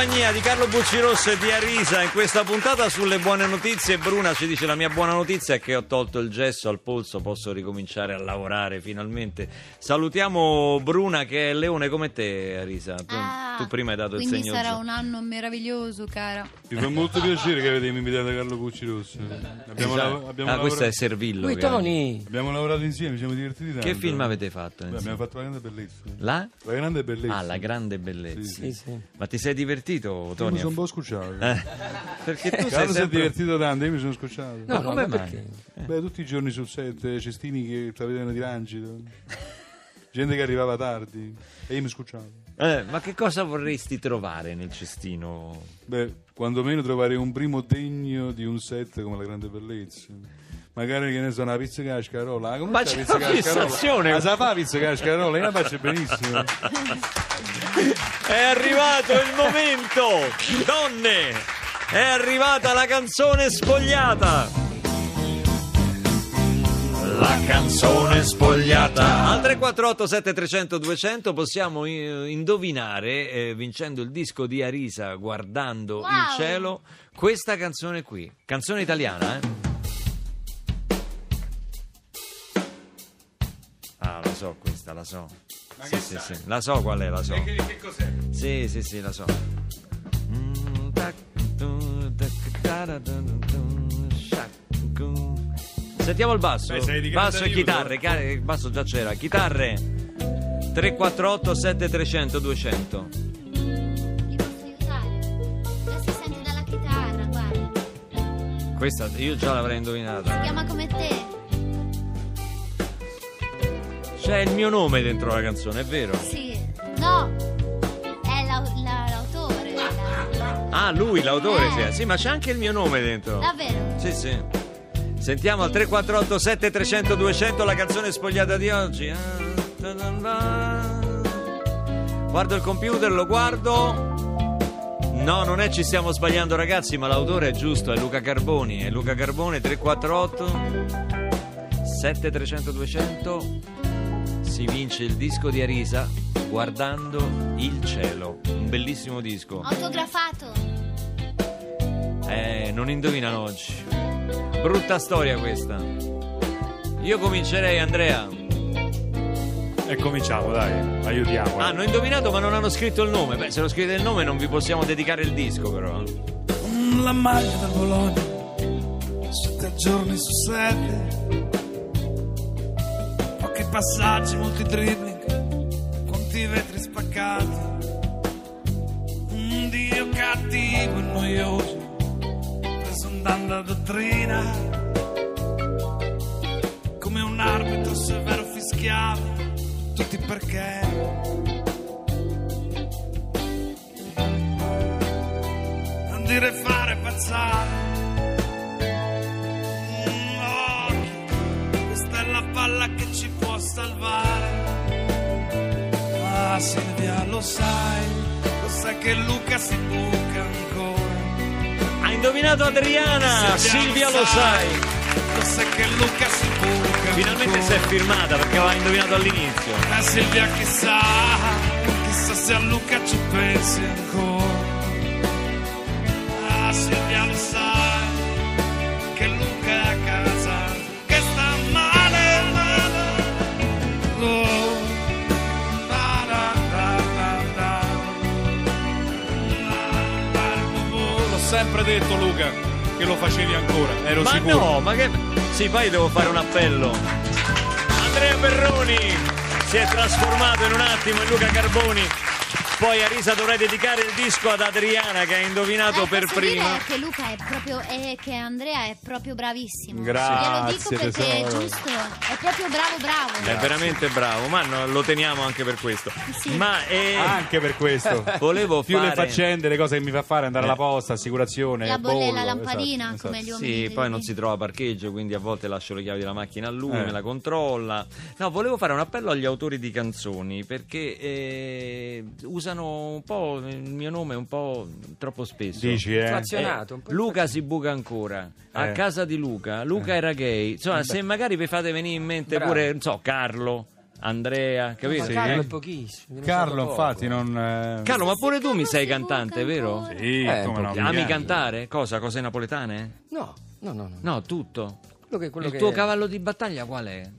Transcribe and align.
compagnia 0.00 0.32
di 0.32 0.40
Carlo 0.40 0.66
Buccirosso 0.66 1.30
e 1.32 1.36
di 1.36 1.50
Arisa 1.50 2.02
in 2.02 2.10
questa 2.10 2.42
puntata 2.42 2.88
sulle 2.88 3.18
buone 3.18 3.46
notizie. 3.46 3.98
Bruna 3.98 4.32
ci 4.32 4.46
dice 4.46 4.64
la 4.64 4.74
mia 4.74 4.88
buona 4.88 5.12
notizia 5.12 5.56
è 5.56 5.60
che 5.60 5.76
ho 5.76 5.84
tolto 5.84 6.20
il 6.20 6.30
gesso 6.30 6.70
al 6.70 6.80
polso, 6.80 7.20
posso 7.20 7.52
ricominciare 7.52 8.14
a 8.14 8.18
lavorare 8.18 8.80
finalmente. 8.80 9.46
Salutiamo 9.78 10.80
Bruna 10.82 11.24
che 11.24 11.50
è 11.50 11.52
leone 11.52 11.90
come 11.90 12.12
te 12.12 12.56
Arisa. 12.58 12.94
Tu, 12.94 13.14
Ah, 13.14 13.56
tu 13.58 13.66
prima 13.66 13.90
hai 13.90 13.98
dato 13.98 14.14
il 14.16 14.22
quindi 14.22 14.40
segno 14.40 14.54
sarà 14.54 14.76
un 14.76 14.88
anno 14.88 15.20
meraviglioso, 15.20 16.06
cara. 16.10 16.48
Mi 16.70 16.80
fa 16.80 16.88
molto 16.88 17.20
piacere 17.20 17.60
che 17.60 17.68
avete 17.68 17.86
invitato 17.88 18.28
Carlo 18.28 18.56
Pucci 18.56 18.86
Rosso. 18.86 19.18
Abbiamo, 19.68 19.92
Esatto. 19.94 20.12
lav- 20.14 20.28
abbiamo 20.28 20.50
ah, 20.52 20.58
questo 20.60 20.84
è 20.84 20.92
Servillo. 20.92 21.46
Ui, 21.46 21.54
che- 21.56 21.60
Tony! 21.60 22.22
abbiamo 22.26 22.50
lavorato 22.52 22.84
insieme, 22.84 23.12
ci 23.12 23.18
siamo 23.18 23.34
divertiti 23.34 23.70
tanto. 23.72 23.86
Che 23.86 23.94
film 23.94 24.18
avete 24.22 24.48
fatto? 24.48 24.84
Beh, 24.84 24.92
insieme? 24.92 25.12
abbiamo 25.12 25.16
fatto 25.18 25.36
La 25.36 25.42
Grande 25.44 25.60
Bellezza. 25.68 25.94
La? 26.20 26.48
La 26.62 26.72
Grande 26.72 27.04
Bellezza. 27.04 27.36
Ah, 27.36 27.42
la 27.42 27.56
grande 27.58 27.98
bellezza. 27.98 28.40
Sì, 28.42 28.62
Sì, 28.62 28.72
sì. 28.72 28.98
Ma 29.18 29.26
ti 29.26 29.36
sei 29.36 29.52
divertito, 29.52 29.88
Io 29.94 30.26
mi 30.28 30.34
Tony? 30.34 30.56
sono 30.56 30.68
un 30.68 30.74
po' 30.74 30.86
scocciato. 30.86 31.32
Eh, 31.40 31.62
perché 32.24 32.50
tu 32.50 32.68
sei 32.68 32.70
si 32.70 32.74
è 32.74 32.86
sempre... 32.92 33.08
divertito 33.08 33.58
tanto, 33.58 33.84
io 33.84 33.92
mi 33.92 33.98
sono 33.98 34.12
scocciato. 34.12 34.58
No, 34.66 34.74
No, 34.74 34.82
come 34.82 35.06
ma 35.06 35.16
mai? 35.16 35.44
Beh, 35.86 36.00
tutti 36.00 36.20
i 36.20 36.24
giorni 36.24 36.50
sul 36.50 36.68
set, 36.68 37.18
cestini 37.18 37.66
che 37.66 37.92
vedevano 37.96 38.32
di 38.32 38.38
rancito. 38.40 38.96
Gente 40.12 40.34
che 40.34 40.42
arrivava 40.42 40.76
tardi 40.76 41.34
e 41.68 41.74
io 41.76 41.82
mi 41.82 41.88
scocciavo. 41.88 42.28
Eh, 42.56 42.82
ma 42.90 43.00
che 43.00 43.14
cosa 43.14 43.44
vorresti 43.44 43.98
trovare 44.00 44.54
nel 44.56 44.70
cestino? 44.72 45.62
Beh, 45.86 46.22
quantomeno 46.34 46.82
trovare 46.82 47.14
un 47.14 47.30
primo 47.30 47.60
degno 47.60 48.32
di 48.32 48.44
un 48.44 48.58
set 48.58 49.00
come 49.02 49.16
La 49.16 49.22
Grande 49.22 49.48
Bellezza. 49.48 50.08
Magari 50.80 51.12
che 51.12 51.20
ne 51.20 51.30
so, 51.30 51.42
una 51.42 51.58
pizza 51.58 51.82
cascarola. 51.82 52.52
Ah, 52.52 52.56
come 52.58 52.70
Ma 52.70 52.82
c'è 52.82 52.84
c'è 52.84 52.96
la 52.96 53.02
pizza 53.02 53.16
una 53.16 53.26
fissazione. 53.66 54.10
cascarola? 54.12 54.14
Ma 54.14 54.20
sa 54.20 54.36
fa 54.36 54.46
la 54.46 54.54
pizza 54.54 54.78
cascarola? 54.78 55.36
Io 55.36 55.42
la 55.44 55.50
faccio 55.52 55.78
benissimo. 55.78 56.44
È 58.26 58.40
arrivato 58.42 59.12
il 59.12 59.34
momento! 59.36 60.06
Donne! 60.64 61.32
È 61.90 61.98
arrivata 62.00 62.72
la 62.72 62.86
canzone 62.86 63.50
spogliata! 63.50 64.48
La 67.18 67.38
canzone 67.46 68.22
spogliata! 68.24 69.26
Al 69.28 69.42
348 69.42 70.06
7300 70.06 70.78
200 70.78 71.32
possiamo 71.34 71.84
indovinare, 71.84 73.30
eh, 73.30 73.54
vincendo 73.54 74.00
il 74.00 74.10
disco 74.10 74.46
di 74.46 74.62
Arisa 74.62 75.12
guardando 75.16 75.96
Wow. 75.98 76.06
il 76.08 76.26
cielo, 76.38 76.80
questa 77.14 77.58
canzone 77.58 78.00
qui. 78.02 78.32
Canzone 78.46 78.80
italiana, 78.80 79.36
eh? 79.36 79.59
So 84.40 84.56
questa, 84.58 84.94
la 84.94 85.04
so. 85.04 85.26
Sì, 85.82 85.96
sì, 86.00 86.16
sì. 86.18 86.34
La 86.46 86.60
so 86.62 86.80
qual 86.80 86.98
è, 87.00 87.08
la 87.10 87.22
so. 87.22 87.34
che 87.34 87.78
cos'è? 87.78 88.10
Sì, 88.30 88.66
sì, 88.68 88.82
sì, 88.82 89.00
la 89.02 89.12
so. 89.12 89.24
Mm, 90.30 90.88
tac, 90.94 91.14
tu, 91.56 92.14
tac, 92.14 92.60
taradadun, 92.62 94.08
shac, 94.16 94.48
gu. 94.92 95.52
Sentiamo 95.98 96.32
il 96.32 96.38
basso. 96.38 96.72
Beh, 96.72 96.80
sei 96.80 97.00
di 97.02 97.10
grande 97.10 97.30
basso 97.32 97.44
e 97.44 97.46
aiuto. 97.48 97.58
chitarre. 97.58 97.98
ca- 97.98 98.18
Il 98.20 98.40
basso 98.40 98.70
già 98.70 98.82
c'era. 98.82 99.12
Chitarre 99.12 99.74
348 100.72 101.54
7300 101.54 102.38
200. 102.38 103.08
Ti 103.10 104.36
posso 104.36 104.64
aiutare? 104.64 105.18
Già 105.84 106.00
si 106.00 106.12
sente 106.22 106.42
dalla 106.42 106.62
chitarra, 106.62 107.24
guarda. 107.26 108.78
Questa 108.78 109.06
io 109.16 109.36
già 109.36 109.52
l'avrei 109.52 109.72
Si 109.72 109.78
indovinata. 109.82 110.40
chiama 110.40 110.64
come 110.64 110.86
te. 110.86 111.19
C'è 114.30 114.38
il 114.42 114.52
mio 114.54 114.68
nome 114.68 115.02
dentro 115.02 115.34
la 115.34 115.42
canzone, 115.42 115.80
è 115.80 115.84
vero? 115.84 116.12
Sì. 116.16 116.56
No. 116.98 117.34
È 118.22 118.44
la- 118.46 118.62
la- 118.84 119.06
l'autore. 119.08 119.72
la- 119.74 120.68
Ah, 120.70 120.92
lui, 120.92 121.20
l'autore, 121.20 121.66
Eh. 121.66 121.86
sì. 121.90 121.96
Sì, 121.96 122.04
ma 122.04 122.14
c'è 122.14 122.28
anche 122.28 122.52
il 122.52 122.58
mio 122.58 122.70
nome 122.70 123.00
dentro. 123.00 123.40
Davvero? 123.40 123.74
Sì, 123.96 124.12
sì. 124.12 124.40
Sentiamo 125.18 125.64
al 125.64 125.72
348 125.72 126.38
7300 126.38 127.16
200 127.16 127.64
la 127.64 127.74
canzone 127.74 128.12
spogliata 128.12 128.56
di 128.56 128.70
oggi. 128.70 129.12
Guardo 132.30 132.54
il 132.54 132.62
computer, 132.62 133.10
lo 133.10 133.26
guardo. 133.26 134.14
No, 135.12 135.42
non 135.42 135.60
è 135.60 135.68
ci 135.70 135.82
stiamo 135.82 136.12
sbagliando 136.12 136.54
ragazzi, 136.54 136.96
ma 136.96 137.08
l'autore 137.08 137.48
è 137.48 137.50
giusto, 137.50 137.92
è 137.92 137.96
Luca 137.98 138.20
Carboni. 138.20 138.78
È 138.82 138.90
Luca 138.90 139.14
Carbone 139.16 139.60
348 139.60 140.60
7300 142.00 142.70
200 142.70 143.78
si 144.60 144.66
vince 144.66 145.04
il 145.04 145.14
disco 145.14 145.48
di 145.48 145.62
Arisa 145.62 146.06
guardando 146.50 147.54
il 147.56 147.82
cielo. 147.82 148.40
Un 148.46 148.68
bellissimo 148.68 149.22
disco. 149.22 149.62
Autografato. 149.62 150.52
Eh, 152.28 152.70
non 152.70 152.90
indovinano 152.90 153.40
oggi. 153.40 153.72
Brutta 154.60 154.98
storia 154.98 155.38
questa. 155.38 155.82
Io 157.00 157.18
comincerei, 157.18 157.78
Andrea. 157.78 158.28
E 159.86 159.96
cominciamo, 159.96 160.52
dai, 160.52 161.06
aiutiamo. 161.06 161.56
Ah, 161.56 161.68
hanno 161.68 161.82
indovinato 161.82 162.30
ma 162.30 162.38
non 162.38 162.52
hanno 162.52 162.68
scritto 162.68 163.02
il 163.02 163.08
nome. 163.08 163.36
Beh, 163.36 163.50
se 163.50 163.62
lo 163.62 163.68
scrivete 163.68 163.94
il 163.94 164.02
nome 164.02 164.24
non 164.24 164.36
vi 164.36 164.46
possiamo 164.46 164.84
dedicare 164.84 165.22
il 165.22 165.32
disco, 165.32 165.72
però. 165.72 166.02
la 167.02 167.12
maglia 167.12 167.56
del 167.56 167.70
Bologna 167.70 168.22
sette 169.30 169.74
giorni 169.76 170.18
su 170.18 170.32
sette 170.32 171.49
passaggi 173.70 174.36
molti 174.36 174.64
dribbling 174.64 176.08
quanti 176.08 176.44
vetri 176.46 176.80
spaccati. 176.80 177.68
Un 179.30 179.68
dio 179.70 180.08
cattivo 180.08 180.98
e 180.98 181.02
noioso 181.02 181.78
preso 182.60 183.06
andando 183.06 183.56
a 183.56 183.62
dottrina 183.62 184.42
come 186.98 187.20
un 187.22 187.38
arbitro 187.38 187.94
severo 187.94 188.44
fischiava 188.44 189.20
tutti 189.94 190.18
perché. 190.18 190.80
Non 196.10 196.24
dire 196.24 196.52
fare 196.52 196.96
pazzare. 196.96 197.89
Salvare. 203.74 204.48
Ah 206.34 206.58
Silvia, 206.58 207.24
lo 207.28 207.40
sai, 207.40 208.06
lo 208.62 208.68
sai 208.68 208.98
che 208.98 209.14
Luca 209.14 209.58
si 209.58 209.76
buca 209.76 210.40
ancora. 210.40 211.18
Ha 212.02 212.10
indovinato 212.12 212.64
Adriana! 212.64 213.56
Silvia 213.56 214.10
lo 214.10 214.24
sai! 214.24 214.66
Lo 215.36 215.42
sai 215.44 215.68
che 215.76 215.86
Luca 215.96 216.28
si 216.28 216.48
buca 216.58 217.12
Finalmente 217.14 217.58
ancora. 217.58 217.62
si 217.62 217.72
è 217.72 217.78
firmata 217.88 218.36
perché 218.36 218.56
aveva 218.58 218.72
indovinato 218.74 219.14
all'inizio. 219.14 219.72
Ah 219.90 220.00
Silvia 220.02 220.46
chissà, 220.56 220.98
chissà 222.06 222.34
se 222.34 222.52
a 222.54 222.58
Luca 222.58 223.00
ci 223.06 223.18
pensi 223.30 223.80
ancora. 223.80 224.39
Sempre 241.50 241.82
detto, 241.82 242.14
Luca, 242.14 242.48
che 242.96 243.04
lo 243.04 243.16
facevi 243.16 243.52
ancora, 243.52 243.92
ero 244.04 244.22
Ma 244.22 244.30
sicuro. 244.30 244.54
no, 244.54 244.80
ma 244.80 244.94
che. 244.94 245.10
Sì, 245.50 245.68
poi 245.68 245.90
devo 245.90 246.08
fare 246.08 246.28
un 246.28 246.36
appello. 246.36 246.92
Andrea 248.04 248.36
Perroni 248.36 249.16
si 249.66 249.76
è 249.76 249.84
trasformato 249.84 250.64
in 250.64 250.74
un 250.74 250.80
attimo 250.80 251.20
in 251.20 251.28
Luca 251.28 251.46
Carboni. 251.46 252.02
Poi 252.80 253.02
Arisa 253.02 253.34
dovrei 253.34 253.58
dedicare 253.58 254.00
il 254.00 254.12
disco 254.14 254.48
ad 254.48 254.62
Adriana 254.62 255.24
che 255.26 255.34
ha 255.34 255.38
indovinato 255.40 256.04
Eh, 256.04 256.08
per 256.08 256.24
prima. 256.32 256.62
dire 256.78 256.82
che 256.86 256.96
Luca 256.96 257.30
è 257.30 257.36
proprio 257.36 257.78
è, 257.80 258.16
che 258.18 258.34
Andrea 258.34 258.84
è 258.86 258.96
proprio 259.04 259.34
bravissimo. 259.34 260.00
Grazie, 260.02 260.48
Glielo 260.48 260.78
dico 260.78 260.88
perché 261.10 261.44
è 261.44 261.48
giusto, 261.50 261.88
è 261.88 262.36
proprio 262.40 262.68
bravo 262.68 262.96
bravo. 262.98 263.50
È 263.50 263.56
veramente 263.58 264.08
bravo, 264.08 264.48
ma 264.48 264.62
no, 264.62 264.86
lo 264.86 265.02
teniamo 265.02 265.42
anche 265.42 265.62
per 265.62 265.78
questo. 265.78 266.10
Sì. 266.40 266.56
Ma 266.56 266.86
eh, 266.86 267.16
Anche 267.16 267.60
per 267.60 267.76
questo. 267.76 268.24
volevo 268.40 268.82
Più 268.82 268.96
fare 268.96 269.08
le 269.10 269.14
faccende, 269.14 269.68
le 269.68 269.76
cose 269.76 269.98
che 269.98 270.02
mi 270.04 270.10
fa 270.10 270.22
fare, 270.22 270.46
andare 270.46 270.64
alla 270.64 270.72
Eh. 270.74 270.78
posta, 270.78 271.12
assicurazione, 271.12 271.86
La 271.86 271.98
bolle- 271.98 272.14
bollo, 272.28 272.32
la 272.32 272.44
lampadina, 272.44 273.12
esatto, 273.12 273.26
come 273.28 273.40
esatto. 273.40 273.58
gli 273.58 273.62
uomini. 273.66 273.86
Sì, 273.88 273.92
poi 273.92 274.08
non 274.08 274.22
si 274.22 274.32
trova 274.34 274.56
parcheggio, 274.56 275.10
quindi 275.12 275.34
a 275.34 275.38
volte 275.38 275.68
lascio 275.68 275.92
le 275.92 276.02
chiavi 276.02 276.20
della 276.20 276.32
macchina 276.32 276.68
a 276.68 276.70
lui, 276.70 276.96
Eh. 276.96 277.04
me 277.04 277.10
la 277.12 277.20
controlla. 277.20 278.06
No, 278.38 278.50
volevo 278.50 278.78
fare 278.78 278.94
un 278.94 279.00
appello 279.00 279.30
agli 279.32 279.44
autori 279.44 279.78
di 279.78 279.90
canzoni 279.90 280.64
perché 280.64 281.18
eh, 281.18 282.24
usano 282.44 282.68
un 282.78 283.22
po' 283.22 283.58
il 283.66 283.78
mio 283.82 284.10
nome 284.10 284.34
un 284.34 284.46
po' 284.46 284.88
troppo 285.18 285.44
spesso. 285.44 285.86
Dici, 285.86 286.16
eh? 286.16 286.22
Inflazionato, 286.22 286.94
un 286.94 287.02
po' 287.02 287.12
Luca 287.12 287.46
si 287.46 287.62
buca 287.62 287.90
ancora. 287.90 288.50
A 288.72 288.86
Eh. 288.86 288.92
casa 288.92 289.24
di 289.24 289.36
Luca, 289.36 289.82
Luca 289.84 290.14
era 290.14 290.32
gay. 290.32 290.72
Insomma, 290.72 291.02
se 291.02 291.20
magari 291.22 291.56
vi 291.56 291.66
fate 291.66 291.90
venire 291.92 292.16
in 292.16 292.24
mente 292.24 292.56
Bravo. 292.56 292.72
pure, 292.72 292.90
non 292.92 293.00
so, 293.00 293.18
Carlo. 293.22 293.86
Andrea, 294.22 294.94
capito? 294.98 295.22
Ma 295.22 295.26
Sì. 295.28 295.32
Carlo 295.32 295.62
è 295.62 295.66
pochissimo. 295.66 296.40
Carlo, 296.44 296.82
poco. 296.86 296.90
infatti, 296.90 297.26
non. 297.26 297.56
eh, 297.56 298.02
Carlo, 298.04 298.26
ma 298.26 298.34
pure 298.34 298.60
tu 298.60 298.72
mi 298.74 298.84
sei 298.84 299.06
cantante, 299.06 299.64
vero? 299.64 300.06
Sì, 300.14 300.42
Eh, 300.44 300.62
come 300.66 300.80
no, 300.82 300.92
mi 300.92 300.98
Ami 300.98 301.10
piace. 301.12 301.26
cantare? 301.26 301.88
Cosa? 301.88 302.18
Cose 302.18 302.40
napoletane? 302.42 303.22
No, 303.30 303.54
no, 303.78 303.92
no. 303.92 304.02
no. 304.08 304.18
No, 304.20 304.42
tutto. 304.42 304.98
Quello 305.26 305.42
che, 305.42 305.48
quello 305.50 305.66
Il 305.68 305.72
che- 305.72 305.78
tuo 305.78 305.90
cavallo 305.90 306.26
di 306.26 306.38
battaglia 306.38 306.84
qual 306.84 307.06
è? 307.06 307.30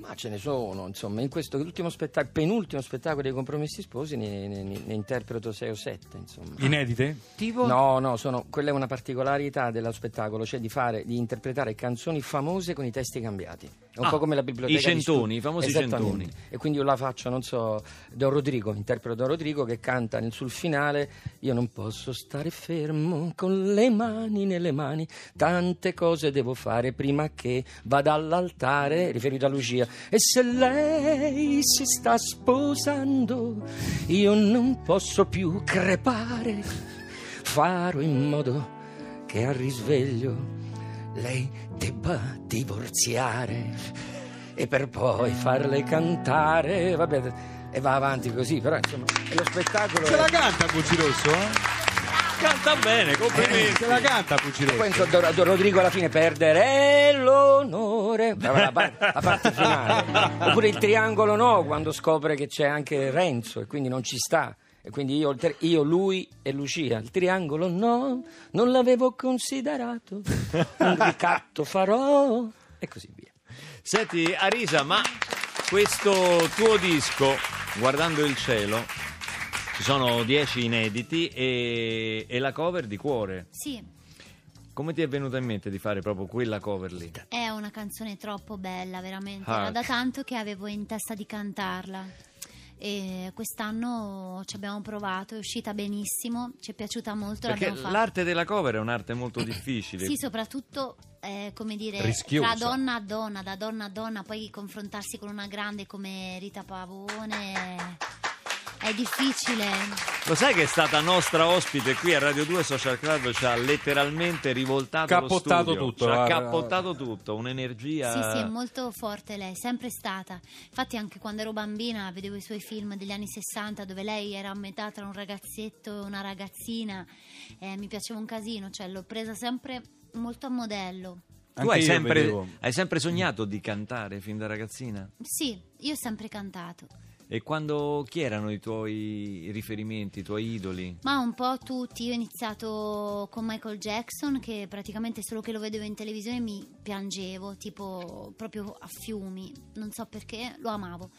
Ma 0.00 0.14
ce 0.14 0.28
ne 0.28 0.38
sono, 0.38 0.86
insomma, 0.86 1.20
in 1.20 1.28
questo 1.28 1.56
ultimo 1.58 1.88
spettacolo, 1.88 2.32
penultimo 2.32 2.80
spettacolo 2.82 3.22
dei 3.22 3.32
Compromessi 3.32 3.82
Sposi 3.82 4.16
ne, 4.16 4.46
ne- 4.46 4.62
ne 4.62 4.94
interpreto 4.94 5.52
6 5.52 5.70
o 5.70 5.74
7, 5.74 6.16
insomma. 6.16 6.54
Inedite? 6.58 7.16
Tipo? 7.34 7.66
No, 7.66 7.98
no, 7.98 8.16
sono- 8.16 8.44
quella 8.50 8.70
è 8.70 8.72
una 8.72 8.86
particolarità 8.86 9.70
dello 9.70 9.92
spettacolo, 9.92 10.44
cioè 10.44 10.60
di, 10.60 10.68
fare, 10.68 11.04
di 11.04 11.16
interpretare 11.16 11.74
canzoni 11.74 12.20
famose 12.20 12.74
con 12.74 12.84
i 12.84 12.90
testi 12.90 13.20
cambiati. 13.20 13.68
È 13.96 14.00
un 14.00 14.04
Ah, 14.04 14.10
po' 14.10 14.18
come 14.18 14.34
la 14.34 14.42
biblioteca. 14.42 14.78
i 14.78 14.82
centoni, 14.82 15.36
i 15.36 15.40
famosi 15.40 15.70
centoni. 15.72 16.28
E 16.50 16.58
quindi 16.58 16.76
io 16.76 16.84
la 16.84 16.96
faccio, 16.96 17.30
non 17.30 17.40
so, 17.40 17.82
Don 18.12 18.28
Rodrigo, 18.28 18.74
interpreto 18.74 19.14
Don 19.16 19.28
Rodrigo 19.28 19.64
che 19.64 19.80
canta 19.80 20.20
sul 20.30 20.50
finale 20.50 21.08
Io 21.40 21.54
non 21.54 21.72
posso 21.72 22.12
stare 22.12 22.50
fermo 22.50 23.32
con 23.34 23.72
le 23.72 23.88
mani 23.88 24.44
nelle 24.44 24.70
mani, 24.72 25.06
tante 25.34 25.94
cose 25.94 26.30
devo 26.30 26.52
fare 26.52 26.92
prima 26.92 27.30
che 27.34 27.64
vada 27.84 28.12
all'altare, 28.12 29.12
riferito 29.12 29.46
a 29.46 29.48
Lucia. 29.48 29.86
E 30.10 30.18
se 30.18 30.42
lei 30.42 31.60
si 31.62 31.84
sta 31.86 32.18
sposando, 32.18 33.64
io 34.08 34.34
non 34.34 34.82
posso 34.82 35.24
più 35.24 35.62
crepare, 35.64 36.60
farò 37.42 38.00
in 38.00 38.28
modo 38.28 38.74
che 39.26 39.44
al 39.46 39.54
risveglio 39.54 40.54
lei 41.16 41.50
debba 41.76 42.18
divorziare 42.42 43.64
e 44.54 44.66
per 44.66 44.88
poi 44.88 45.32
farle 45.32 45.82
cantare, 45.82 46.94
vabbè, 46.96 47.22
e 47.70 47.80
va 47.80 47.94
avanti 47.94 48.32
così, 48.32 48.60
però 48.60 48.76
insomma, 48.76 49.04
è 49.30 49.34
lo 49.34 49.44
spettacolo. 49.44 50.06
Se 50.06 50.16
la 50.16 50.24
è- 50.26 50.30
canta 50.30 50.66
Pucci 50.66 50.96
Rosso? 50.96 51.30
eh? 51.30 51.74
Canta 52.38 52.76
bene, 52.76 53.16
complimenti. 53.16 53.76
Se 53.76 53.86
la 53.86 54.00
canta 54.00 54.36
Pucci 54.36 54.64
Rosso? 54.64 54.76
Poi 54.76 54.86
insomma, 54.88 55.30
Rodrigo 55.44 55.80
alla 55.80 55.90
fine 55.90 56.08
perdere 56.08 57.12
l'onore, 57.14 58.34
la, 58.38 58.70
par- 58.72 58.92
la 58.98 59.20
parte 59.22 59.52
finale. 59.52 60.04
Oppure 60.40 60.68
il 60.68 60.78
triangolo 60.78 61.34
no, 61.36 61.64
quando 61.64 61.92
scopre 61.92 62.34
che 62.34 62.46
c'è 62.46 62.66
anche 62.66 63.10
Renzo 63.10 63.60
e 63.60 63.66
quindi 63.66 63.88
non 63.88 64.02
ci 64.02 64.16
sta. 64.18 64.54
E 64.86 64.90
quindi 64.90 65.16
io, 65.16 65.36
io, 65.58 65.82
lui 65.82 66.28
e 66.42 66.52
Lucia. 66.52 66.98
Il 66.98 67.10
triangolo 67.10 67.68
no, 67.68 68.22
non 68.52 68.70
l'avevo 68.70 69.14
considerato. 69.14 70.22
Un 70.78 70.96
ricatto 71.00 71.64
farò. 71.64 72.46
E 72.78 72.86
così 72.86 73.08
via. 73.12 73.32
Senti, 73.82 74.32
Arisa, 74.32 74.84
ma 74.84 75.02
questo 75.68 76.12
tuo 76.54 76.76
disco, 76.76 77.34
Guardando 77.80 78.24
il 78.24 78.36
cielo, 78.36 78.84
ci 79.74 79.82
sono 79.82 80.22
dieci 80.22 80.64
inediti 80.64 81.26
e, 81.30 82.24
e 82.28 82.38
la 82.38 82.52
cover 82.52 82.86
di 82.86 82.96
Cuore. 82.96 83.48
Sì, 83.50 83.82
Come 84.72 84.92
ti 84.92 85.02
è 85.02 85.08
venuta 85.08 85.36
in 85.38 85.46
mente 85.46 85.68
di 85.68 85.78
fare 85.78 86.00
proprio 86.00 86.26
quella 86.26 86.60
cover 86.60 86.92
lì? 86.92 87.10
è 87.28 87.48
una 87.48 87.72
canzone 87.72 88.16
troppo 88.16 88.56
bella, 88.56 89.00
veramente. 89.00 89.50
Ah. 89.50 89.62
Era 89.62 89.70
da 89.72 89.82
tanto 89.82 90.22
che 90.22 90.36
avevo 90.36 90.68
in 90.68 90.86
testa 90.86 91.14
di 91.14 91.26
cantarla. 91.26 92.34
E 92.78 93.30
quest'anno 93.34 94.42
ci 94.44 94.56
abbiamo 94.56 94.80
provato, 94.82 95.34
è 95.34 95.38
uscita 95.38 95.72
benissimo, 95.72 96.52
ci 96.60 96.72
è 96.72 96.74
piaciuta 96.74 97.14
molto. 97.14 97.48
Perché 97.48 97.70
l'arte 97.70 98.22
della 98.22 98.44
cover 98.44 98.74
è 98.74 98.78
un'arte 98.78 99.14
molto 99.14 99.42
difficile. 99.42 100.04
Sì, 100.06 100.16
soprattutto, 100.16 100.96
eh, 101.20 101.52
come 101.54 101.76
dire, 101.76 102.02
Rischiosa. 102.02 102.54
tra 102.54 102.68
donna 102.68 102.94
a 102.96 103.00
donna, 103.00 103.42
da 103.42 103.56
donna 103.56 103.84
a 103.86 103.88
donna, 103.88 104.22
poi 104.22 104.50
confrontarsi 104.50 105.18
con 105.18 105.30
una 105.30 105.46
grande 105.46 105.86
come 105.86 106.38
Rita 106.38 106.64
Pavone 106.64 107.96
è 108.78 108.94
difficile. 108.94 109.64
Lo 110.26 110.34
sai 110.34 110.54
che 110.54 110.62
è 110.62 110.66
stata 110.66 111.00
nostra 111.00 111.46
ospite 111.46 111.94
qui 111.94 112.14
a 112.14 112.18
Radio 112.18 112.44
2 112.44 112.62
Social 112.62 112.98
Club, 112.98 113.32
ci 113.32 113.44
ha 113.44 113.54
letteralmente 113.56 114.52
rivoltato 114.52 115.06
Cappottato 115.06 115.74
lo 115.74 115.74
studio. 115.74 115.86
tutto, 115.90 116.04
Ci 116.04 116.10
ha 116.10 116.24
cappottato 116.24 116.94
tutto, 116.94 117.34
un'energia... 117.36 118.12
Sì, 118.12 118.38
sì, 118.38 118.44
è 118.44 118.48
molto 118.48 118.90
forte 118.90 119.36
lei, 119.36 119.54
sempre 119.54 119.90
stata. 119.90 120.40
Infatti 120.68 120.96
anche 120.96 121.18
quando 121.18 121.42
ero 121.42 121.52
bambina 121.52 122.10
vedevo 122.12 122.36
i 122.36 122.40
suoi 122.40 122.60
film 122.60 122.96
degli 122.96 123.12
anni 123.12 123.26
60 123.28 123.84
dove 123.84 124.02
lei 124.02 124.34
era 124.34 124.50
a 124.50 124.54
metà 124.54 124.90
tra 124.90 125.04
un 125.06 125.12
ragazzetto 125.12 126.02
e 126.02 126.04
una 126.04 126.20
ragazzina. 126.20 127.06
Eh, 127.58 127.76
mi 127.76 127.86
piaceva 127.88 128.18
un 128.18 128.26
casino, 128.26 128.70
cioè 128.70 128.88
l'ho 128.88 129.02
presa 129.04 129.34
sempre 129.34 129.82
molto 130.14 130.46
a 130.46 130.50
modello. 130.50 131.22
Tu 131.54 131.62
Anche 131.62 131.72
hai 131.72 131.80
io 131.80 131.86
sempre, 131.86 132.46
hai 132.60 132.72
sempre 132.72 133.00
sognato 133.00 133.44
di 133.46 133.60
cantare 133.60 134.20
fin 134.20 134.36
da 134.36 134.46
ragazzina? 134.46 135.08
Sì, 135.22 135.58
io 135.78 135.92
ho 135.92 135.96
sempre 135.96 136.28
cantato. 136.28 136.86
E 137.28 137.42
quando 137.42 138.04
chi 138.08 138.20
erano 138.20 138.52
i 138.52 138.60
tuoi 138.60 139.48
riferimenti, 139.52 140.20
i 140.20 140.22
tuoi 140.22 140.54
idoli? 140.54 140.96
Ma 141.02 141.18
un 141.18 141.34
po' 141.34 141.58
tutti, 141.58 142.04
io 142.04 142.12
ho 142.12 142.14
iniziato 142.14 143.28
con 143.32 143.44
Michael 143.44 143.78
Jackson 143.78 144.38
che 144.38 144.66
praticamente 144.68 145.22
solo 145.22 145.40
che 145.40 145.50
lo 145.50 145.58
vedevo 145.58 145.84
in 145.84 145.96
televisione 145.96 146.38
mi 146.38 146.64
piangevo, 146.80 147.56
tipo 147.56 148.32
proprio 148.36 148.76
a 148.78 148.86
fiumi, 148.86 149.52
non 149.74 149.90
so 149.90 150.06
perché, 150.06 150.54
lo 150.60 150.68
amavo. 150.68 151.10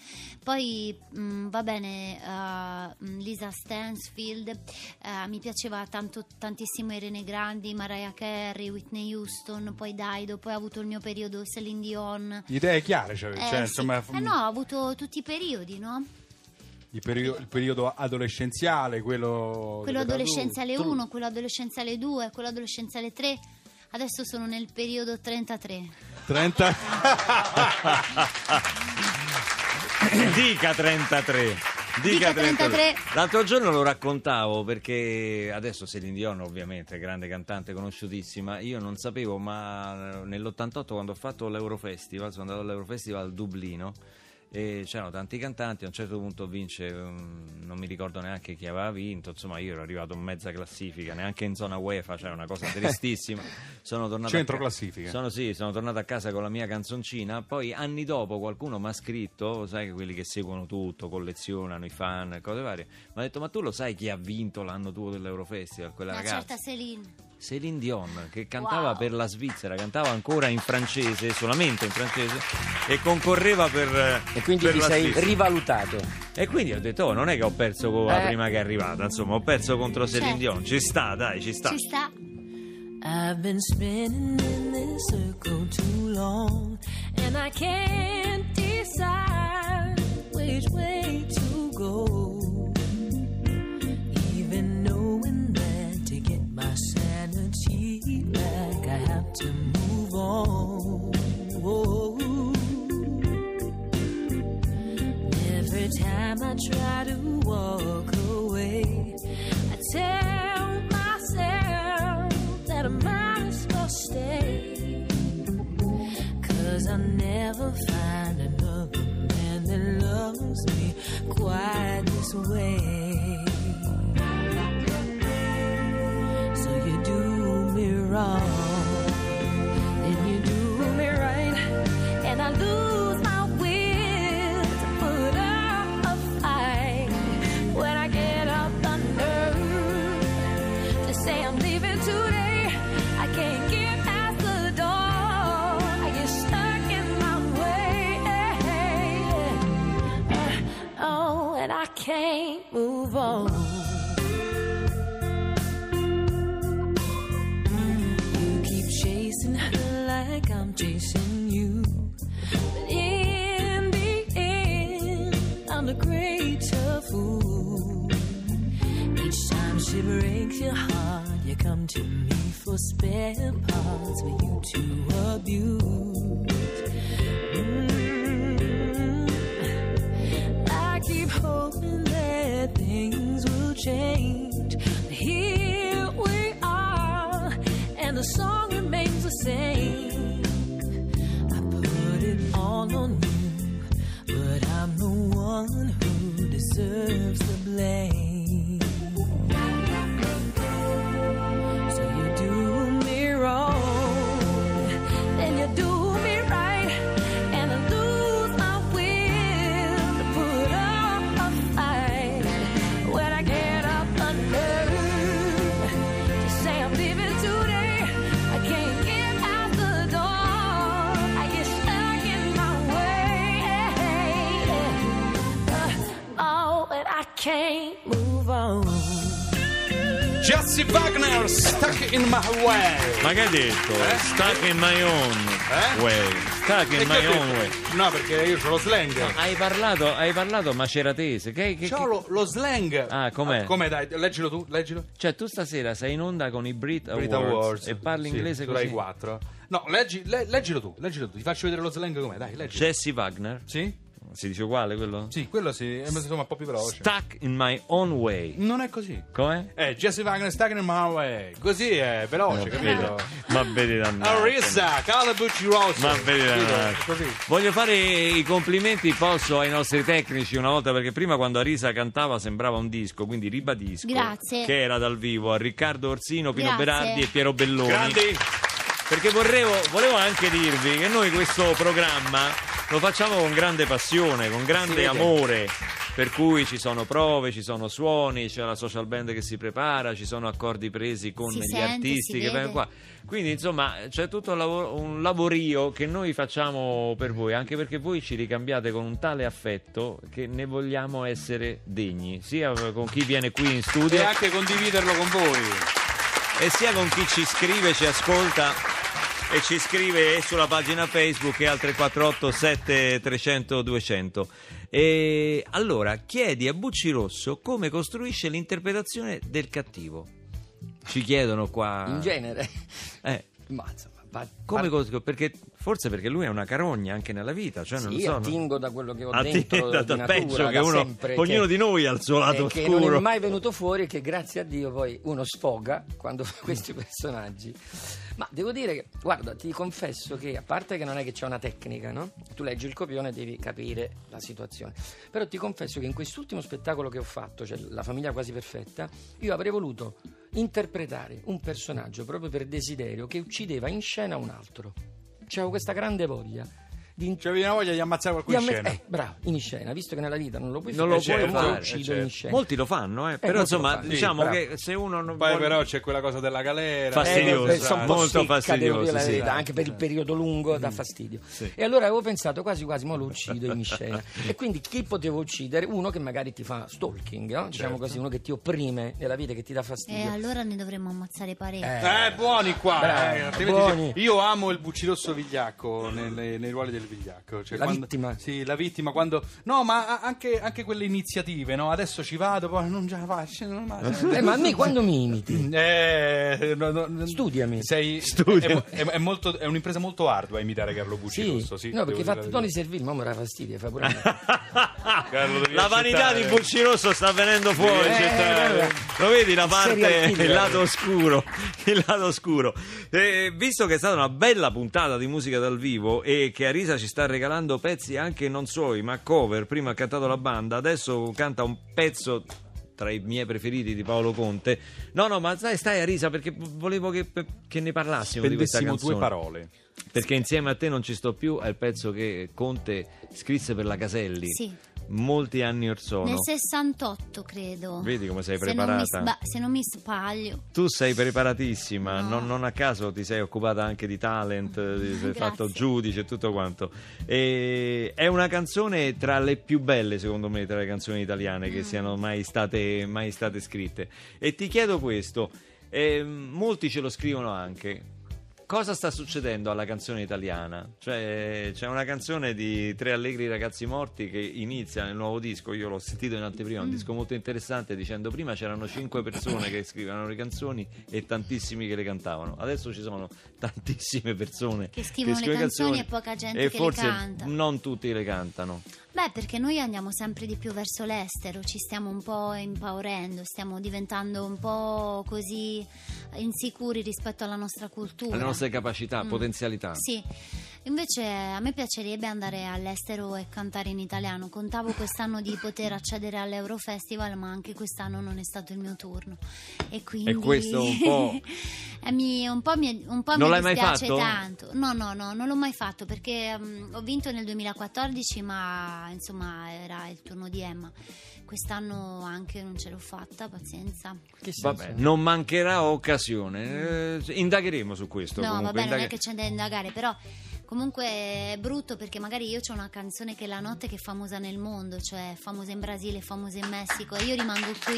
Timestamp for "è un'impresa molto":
399.58-400.28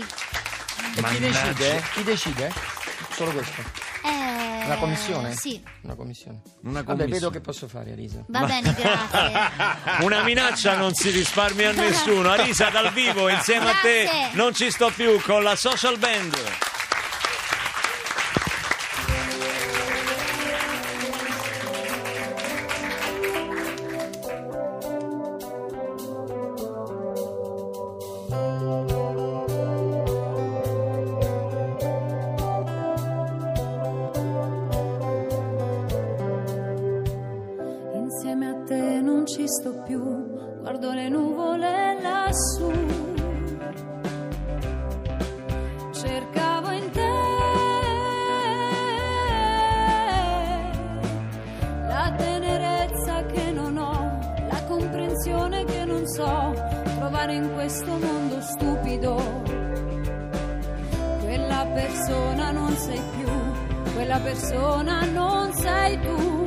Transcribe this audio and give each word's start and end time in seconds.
E 0.95 1.03
chi 1.03 1.19
decide? 1.19 1.83
Chi 1.93 2.03
decide? 2.03 2.51
Solo 3.11 3.31
questo? 3.31 3.61
Eh, 4.05 4.65
Una 4.65 4.77
commissione? 4.77 5.35
Sì, 5.35 5.61
Una 5.81 5.95
commissione. 5.95 6.41
Una 6.61 6.81
Vabbè, 6.81 6.85
commissione. 6.85 7.11
vedo 7.11 7.29
che 7.31 7.41
posso 7.41 7.67
fare, 7.67 7.91
Elisa. 7.91 8.23
va 8.27 8.45
bene, 8.45 8.73
grazie. 8.73 10.05
Una 10.05 10.23
minaccia 10.23 10.77
non 10.77 10.93
si 10.93 11.09
risparmia 11.09 11.69
a 11.71 11.73
nessuno. 11.73 12.29
Arisa 12.29 12.69
dal 12.69 12.93
vivo 12.93 13.27
insieme 13.27 13.69
a 13.71 13.75
te. 13.81 14.03
Grazie. 14.03 14.29
Non 14.37 14.53
ci 14.53 14.71
sto 14.71 14.89
più 14.95 15.19
con 15.21 15.43
la 15.43 15.55
social 15.55 15.97
band. 15.97 16.35
Questo 57.53 57.97
mondo 57.97 58.41
stupido. 58.41 59.15
Quella 61.21 61.65
persona 61.73 62.51
non 62.51 62.75
sei 62.75 63.01
più, 63.17 63.93
quella 63.93 64.19
persona 64.19 65.05
non 65.05 65.53
sei 65.53 65.99
tu 65.99 66.38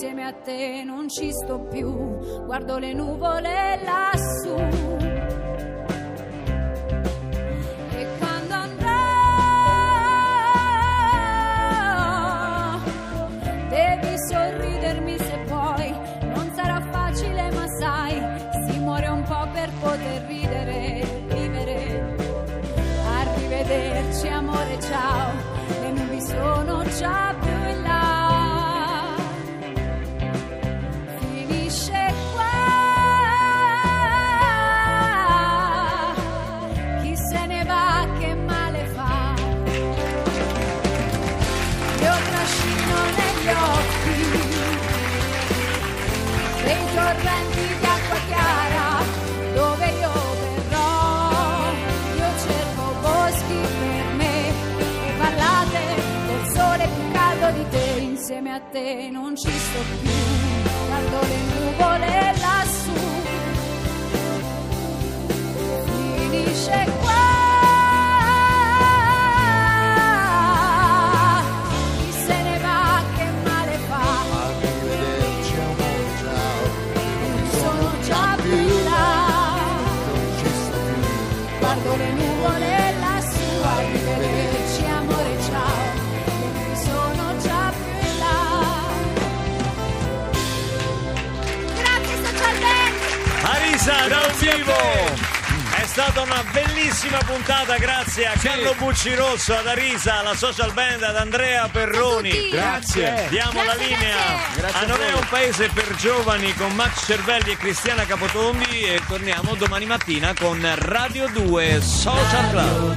Insieme 0.00 0.26
a 0.26 0.32
te 0.32 0.84
non 0.84 1.08
ci 1.08 1.32
sto 1.32 1.58
più, 1.58 1.90
guardo 2.44 2.78
le 2.78 2.92
nuvole 2.92 3.80
lassù. 3.82 5.37
Insieme 58.28 58.52
a 58.52 58.60
te 58.60 59.08
non 59.10 59.34
ci 59.36 59.48
sto 59.48 59.78
più, 60.02 60.10
guardo 60.86 61.20
le 61.26 61.36
nuvole 61.54 62.34
lassù. 62.38 62.92
Finisce 65.86 66.86
qua. 67.00 67.37
Più 81.80 82.17
stata 96.00 96.20
una 96.20 96.44
bellissima 96.52 97.18
puntata, 97.26 97.76
grazie 97.76 98.26
a 98.26 98.34
Carlo 98.38 98.72
Buccirosso, 98.78 99.56
ad 99.56 99.66
Arisa, 99.66 100.20
alla 100.20 100.36
social 100.36 100.72
band, 100.72 101.02
ad 101.02 101.16
Andrea 101.16 101.66
Perroni. 101.66 102.50
Grazie. 102.50 103.26
Diamo 103.28 103.64
la 103.64 103.74
Grazie, 103.74 103.96
linea 103.96 104.16
grazie. 104.54 104.78
A 104.78 104.86
Non 104.86 105.02
è 105.02 105.12
un 105.12 105.26
paese 105.28 105.68
per 105.70 105.96
giovani 105.96 106.54
con 106.54 106.72
Max 106.76 107.04
Cervelli 107.04 107.50
e 107.50 107.56
Cristiana 107.56 108.04
Capotondi 108.04 108.82
e 108.82 109.00
torniamo 109.08 109.56
domani 109.56 109.86
mattina 109.86 110.32
con 110.38 110.64
Radio 110.76 111.26
2 111.30 111.80
Social 111.80 112.48
Club. 112.50 112.96